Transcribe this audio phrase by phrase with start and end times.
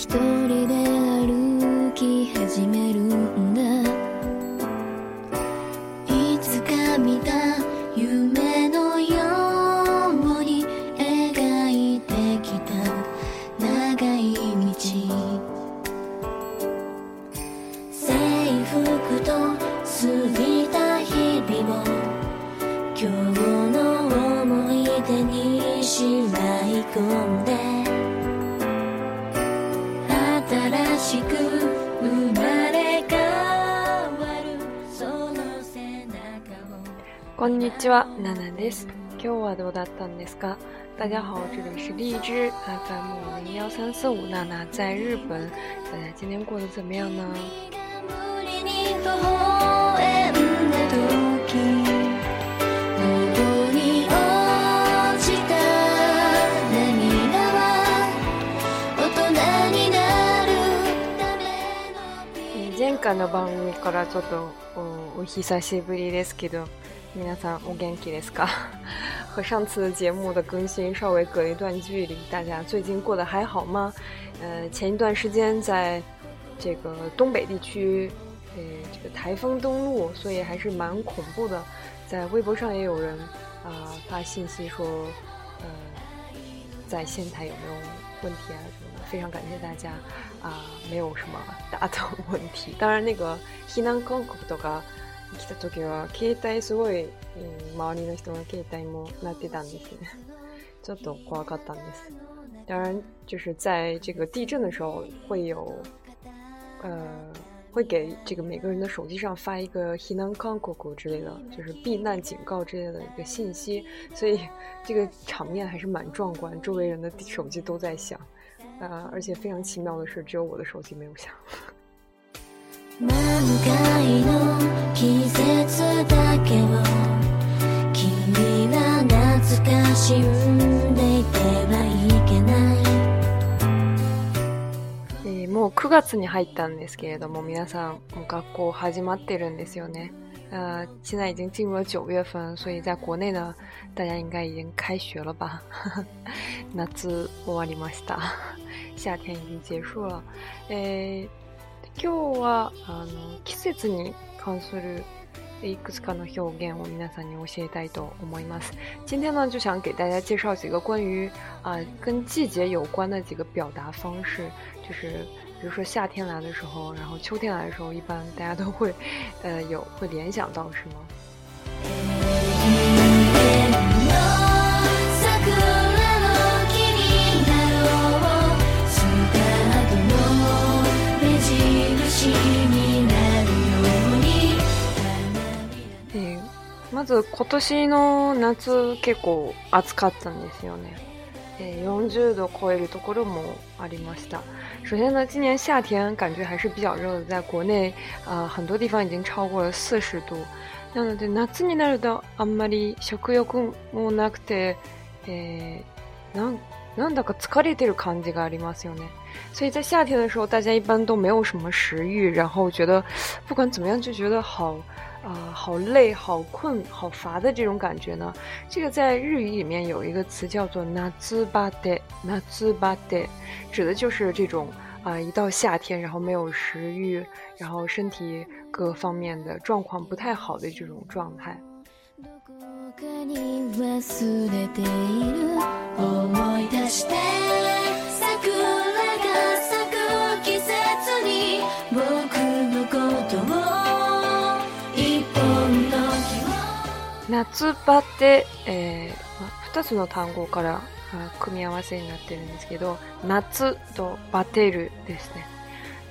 [0.00, 0.74] 一人で
[1.26, 3.62] 歩き始めるんだ
[6.06, 7.32] いつか見た
[7.96, 9.16] 夢のよ
[10.10, 10.64] うに
[10.98, 12.14] 描いて
[12.46, 12.72] きた
[13.58, 14.74] 長い道
[17.90, 18.12] 制
[18.70, 21.82] 服と過ぎた日々を
[22.96, 26.38] 今日の思い出にしま
[26.68, 27.44] い込ん
[27.82, 27.87] で
[31.08, 31.22] しく
[32.02, 34.60] 生まれ変わる
[34.92, 36.18] その背中を
[37.34, 38.86] こんにちは、ナナです。
[39.12, 40.58] 今日はどうだったんですか
[40.98, 45.40] 大家好，这里是荔枝 FM 五零幺三四五，娜娜在日本。
[45.90, 47.24] 大家今天过得怎么样呢？
[62.98, 64.50] かな番組からちょっと
[65.18, 66.64] お久しぶりですけど、
[67.14, 68.48] 皆さんお元気ですか？
[69.36, 73.92] 和上次节目的更新稍微隔一段距离，大家最近过得还好吗？
[74.42, 76.02] 呃，前一段时间在
[76.58, 78.10] 这个东北地区，
[78.56, 81.62] 呃，这个台风登陆，所以还是蛮恐怖的。
[82.08, 83.16] 在微博上也有人
[83.64, 84.84] 啊发信息说，
[85.60, 85.66] 呃，
[86.88, 87.80] 在线台有没有
[88.24, 89.04] 问题啊什么的。
[89.08, 89.92] 非常感谢大家。
[90.42, 92.38] 啊， 目をふまがったと思
[92.78, 93.36] 当然那个
[93.66, 94.82] 避难勧告とか
[95.38, 97.06] 来たとは、携帯すごい
[97.76, 99.90] 周りの人も携帯も鳴ってたんです。
[100.82, 102.10] ちょっと怖かったんです。
[102.66, 105.70] 当然就是在这个地震的时候，会有
[106.82, 107.06] 呃
[107.72, 113.84] 会给这个每个人的手机上发一个避难勧告之类的就是避难警告之类的一个信息，
[114.14, 114.40] 所以
[114.84, 118.18] 这个场面还是蛮壮观，周围人的手机都在响。
[118.86, 119.08] 啊！
[119.12, 121.30] 而且非常奇妙的是，只有我的手机没有响。
[123.00, 123.06] 诶，
[135.48, 140.12] もう九月に入ったんですけれども、皆さんも学校始まってるんですよね。
[140.50, 143.54] あ、ちなみにチームウォッチお友達、所以在国内的
[143.94, 145.62] 大家应该已经开学了吧？
[146.74, 146.86] 夏
[147.44, 148.18] 終わりました。
[148.98, 150.22] じゃあ、天井ジェフは、
[150.68, 151.28] え、
[152.02, 155.04] 今日はあの季節に関する
[155.62, 158.72] いくつかの表現を皆さんにお教えたいと思います。
[159.08, 161.30] 今天呢，就想给大家介绍几个关于
[161.62, 164.44] 啊跟季节有关的几个表达方式，
[164.86, 165.10] 就是
[165.60, 168.92] 比如说夏天来的时候，然后秋天来的时候，一般大家都会
[169.44, 172.17] 呃有会联想到什么？
[186.98, 190.96] まず今年の夏結構暑かったんですよね。
[191.60, 193.44] え40度超えるところも
[193.78, 194.42] ありました。
[194.82, 197.94] 首先呢，今年夏天感觉还是比较热的，在国内
[198.26, 200.36] 啊、呃、很多地方已经超过了四十度。
[200.92, 204.76] なので夏になるとあんまり食欲もなくて、
[205.28, 206.58] えー、なん
[206.96, 209.02] なんだか疲れてる感じがありますよね。
[209.52, 213.00] 所以在夏天的时候，大家一般都没有什么食欲，然后觉得
[213.46, 214.74] 不管怎么样就觉得好
[215.22, 218.32] 啊，好累、好困、好乏的这种感觉呢？
[218.68, 223.26] 这个在日语里面有一个词叫做“ナズバデ”，ナズバデ，
[223.72, 224.68] 指的就是这种
[225.02, 227.24] 啊，一到夏天，然后没有食欲，
[227.56, 231.58] 然后身体各方面的状况不太好的这种状态。
[247.52, 250.82] 夏バテ、えー、2つの単語から
[251.40, 255.46] 組み合わせになってるんですけど、夏とバテるですね。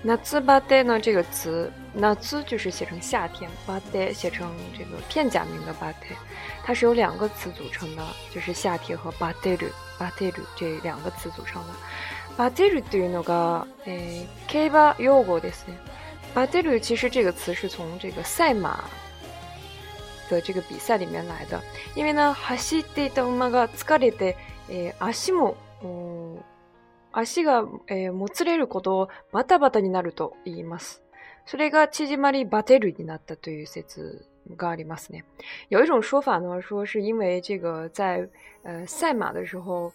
[0.03, 4.45] 夏バテの这个词，夏就是写成夏天，バテ写成
[4.77, 6.15] 这个片假名的バテ，
[6.63, 8.03] 它是由两个词组成的，
[8.33, 11.69] 就是夏天和バテる、バテる这两个词组成的。
[12.37, 15.77] バテるというのが、えー、競馬用語ですね。
[16.35, 18.83] バテる其实这个词是从这个赛马
[20.29, 21.61] 的这个比赛里面来的。
[21.95, 24.35] 因为呢、走っていた馬が疲れて、
[24.69, 25.55] えー、足も、
[27.11, 31.01] 足が、えー、もつれることをバタバタになると言います。
[31.45, 34.27] それが縮まりバテるになったという説
[34.57, 35.25] がありますね。
[35.69, 38.27] 有一种说法呢，说是因为这个在
[38.63, 39.91] 呃赛马的时候，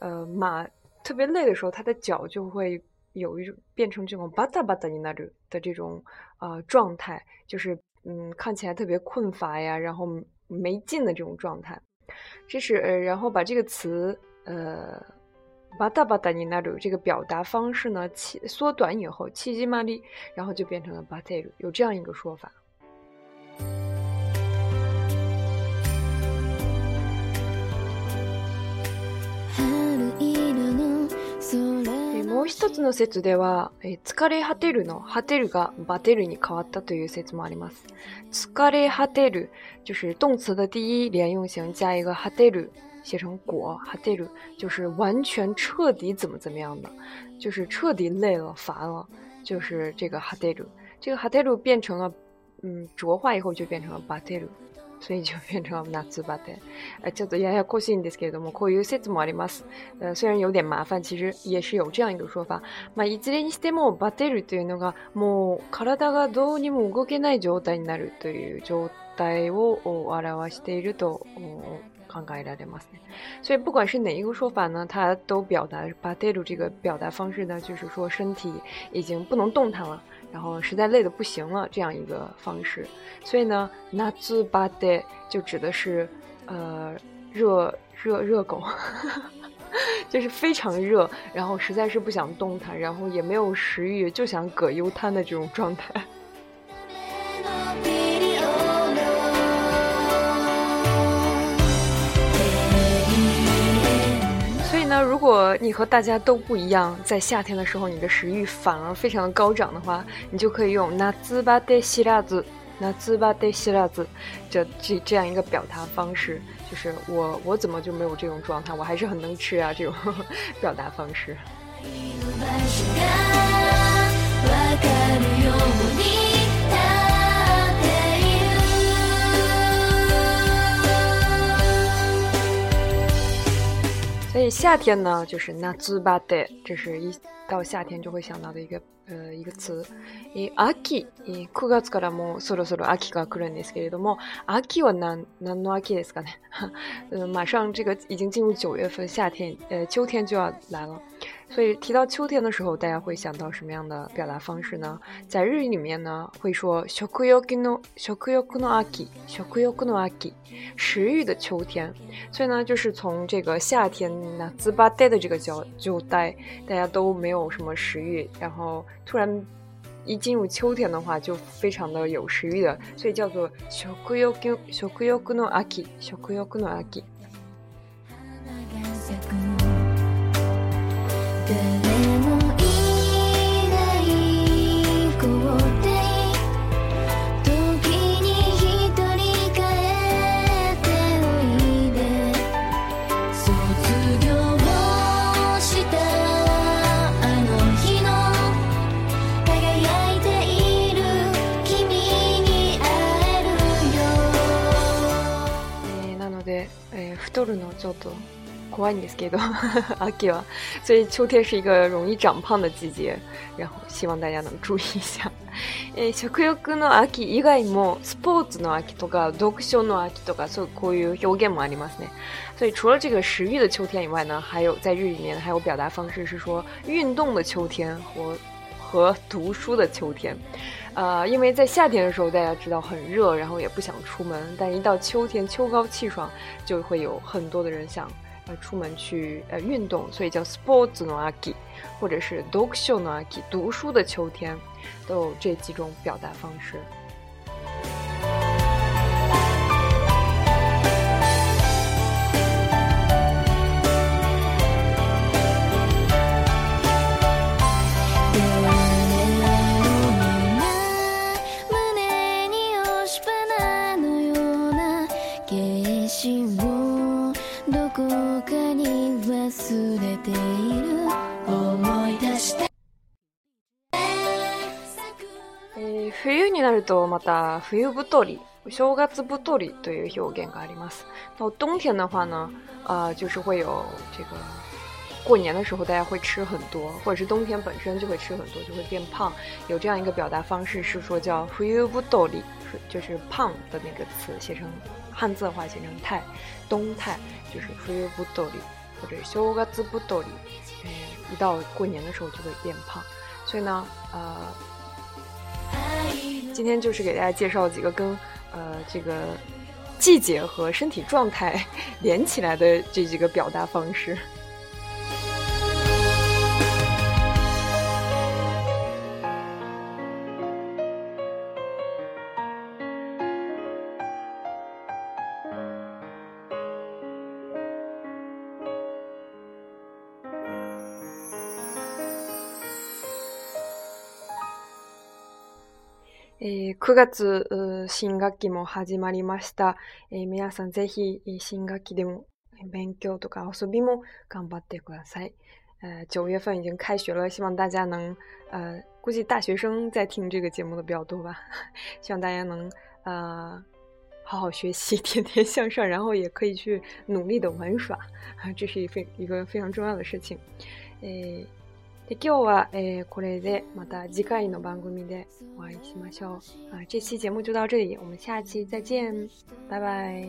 [0.00, 0.66] 呃马
[1.02, 2.82] 特别累的时候，它的脚就会
[3.12, 6.02] 有一种变成这种的这种
[6.38, 10.06] 呃状态，就是嗯，看起来特别困乏呀，然后
[10.46, 11.78] 没劲的这种状态，
[12.46, 15.02] 这是呃，然后把这个词呃，
[15.78, 20.02] 把“大巴达尼那鲁”这个表达方式呢，缩短以后“气急曼利”，
[20.34, 22.52] 然后就变成了“巴泰鲁”，有这样一个说法。
[32.26, 37.84] もう一つの説では、えー、疲れ果てるの果てるがバテるに変わったという説もあります。
[38.32, 39.50] 疲れ果てる
[39.84, 42.70] 就是動詞的第一連用型加一个果てる
[43.02, 46.88] 写成果果てる就是完全彻底怎么怎么样的，
[47.38, 49.06] 就是彻底累了烦了，
[49.44, 50.64] 就是这个果てる。
[51.00, 52.10] 这个果てる变成了，
[52.62, 54.48] 嗯，浊化以后就变成了バテる。
[55.04, 56.62] 水上月亮夏バテ。
[57.14, 59.66] ちょっとややこしいんですけれども、こういう説もあります。
[60.00, 62.62] 虽然有点麻烦、其实也是有这样一个说法。
[62.96, 69.78] まあ、いずれにしても、バテるというのが、もう体がどうにも動けない状態になるという状態を
[70.08, 71.26] 表していると
[72.10, 73.02] 考えられますね。
[73.42, 78.50] 所以不管是哪一个说法呢，它都表达巴 a 鲁这个表达方式呢，就是说身体
[78.94, 80.02] 已经不能动弹了。
[80.34, 82.84] 然后实在累的不行了，这样一个方式，
[83.22, 86.08] 所以呢，那兹巴德就指的是，
[86.46, 86.96] 呃，
[87.32, 87.72] 热
[88.02, 88.60] 热热狗，
[90.10, 95.94] 就是非常热，然后实在是不想动弹，然后也没有食欲，就想葛优瘫的这种状态。
[105.04, 112.42] 如果你和大家都不一样，在夏天的时候你的食欲反而非常的高涨的话，你就可以用那兹巴得希腊ズ、
[112.78, 114.04] 那兹巴得希腊ズ
[114.48, 116.40] 这这这样一个表达方式，
[116.70, 118.72] 就是我我怎么就没有这种状态？
[118.72, 119.94] 我还是很能吃啊这种
[120.60, 121.36] 表达方式。
[134.56, 137.12] 夏天呢，就是夏ズバデ，这是一
[137.48, 139.84] 到夏天就会想到的一个呃一个词。
[140.36, 144.16] えアキ、えクガツカラモ、スそろルアキが来るんですけれども、
[144.46, 146.38] 秋はなんなんの秋ですかね？
[147.10, 151.02] 嗯， 马上这个已经进入九月份，夏天呃秋天就要来了。
[151.54, 154.98] 所以提到秋天的时候，大家会想到什么样的表达方式呢？
[155.28, 160.32] 在日语里面呢，会说“食欲の食欲の秋，食欲の秋，
[160.76, 161.94] 食欲的秋天”。
[162.34, 166.34] 所以呢，就是从这个夏天那“つ巴だ”的这个角就呆，
[166.68, 169.28] 大家都没有什么食欲，然后突然
[170.04, 175.04] 一进入秋天的话，就非常的有食欲的，所以叫做“食欲食欲の秋，食
[176.24, 177.04] 欲の秋”。
[181.54, 181.54] も、いい。
[181.54, 181.54] いいいな
[187.42, 187.48] 時
[187.90, 192.34] にに一人ええてておでで。
[193.32, 194.58] 卒業
[195.60, 195.98] した。
[197.20, 197.56] あの
[198.02, 198.10] の。
[199.46, 200.98] の日輝るる
[201.64, 202.86] 君会
[207.10, 207.16] よ。
[207.16, 208.12] 太るのちょっと
[208.90, 210.44] いんですけ阿秋は。
[210.84, 213.16] 所以秋天是一个容易长胖的季节，
[213.56, 215.30] 然后希望大家能注意一下。
[215.96, 222.08] 诶， 食料の秋以外もスポーツの秋とか読書の秋とか、そうこういう表現もありますね。
[222.58, 228.36] 所以除了这个食欲的秋天以外呢，还有在日语里面还有表达方式是说运动的秋天和
[228.80, 230.36] 和读书的秋天。
[230.94, 236.30] 呃，因为在夏天的时候大家知道很热，然后也不想出门，但一到秋天，秋高气爽，
[236.64, 238.08] 就会有很多的人想。
[238.46, 241.54] 呃，出门去呃运动，所以叫 sports noaki，
[241.98, 244.56] 或者是 d o k s h o n a k i 读书的秋天，
[245.06, 246.76] 都有这几种表达方式。
[275.76, 281.04] え、冬になるとまた冬太り、正月太りという表現があります。
[281.38, 282.50] 那冬天的话呢，
[282.84, 283.84] 啊，就是会有
[284.16, 284.30] 这个
[285.22, 289.30] 过年的时候大家会吃很多，或者是冬天本身就会吃很多，就会变胖。
[289.68, 291.82] 有这样一个表达方式是说叫“冬肥
[292.28, 292.42] り”，
[292.88, 294.66] 就是胖的那个词，写成
[295.12, 296.22] 汉字的话写成“太”，
[296.66, 297.18] 冬太
[297.52, 298.48] 就是“冬肥り”。
[299.04, 300.28] 或者小个子不兜里，
[301.30, 303.02] 一到过年的时候就会变胖，
[303.44, 304.36] 所以呢，呃，
[306.54, 308.08] 今天就是给大家介绍几个跟
[308.50, 309.14] 呃这个
[309.98, 311.64] 季节和身体状态
[312.00, 314.16] 连起来的这几个表达方式。
[336.46, 339.76] えー、9月、新学期も始まりました。
[340.10, 342.26] えー、皆さんぜひ、新学期でも
[342.70, 345.32] 勉強とか遊びも頑張ってください。
[345.80, 348.14] 呃，九月份已经开学了，希望大家能，
[348.50, 351.38] 呃，估计大学生在听这个节目的比较多吧。
[352.04, 352.70] 希望大家能，
[353.04, 353.64] 呃，
[354.22, 357.98] 好好学习，天天向上，然后也可以去努力的玩耍，
[358.54, 360.38] 这是一非一个非常重要的事情。
[361.00, 361.63] 诶、呃。
[362.08, 366.38] で今日は、えー、これでまた次回の番組でお会いしましょう。
[366.74, 369.10] 啊，这期节目就到这里，我们下期再见，
[369.70, 370.22] 拜拜。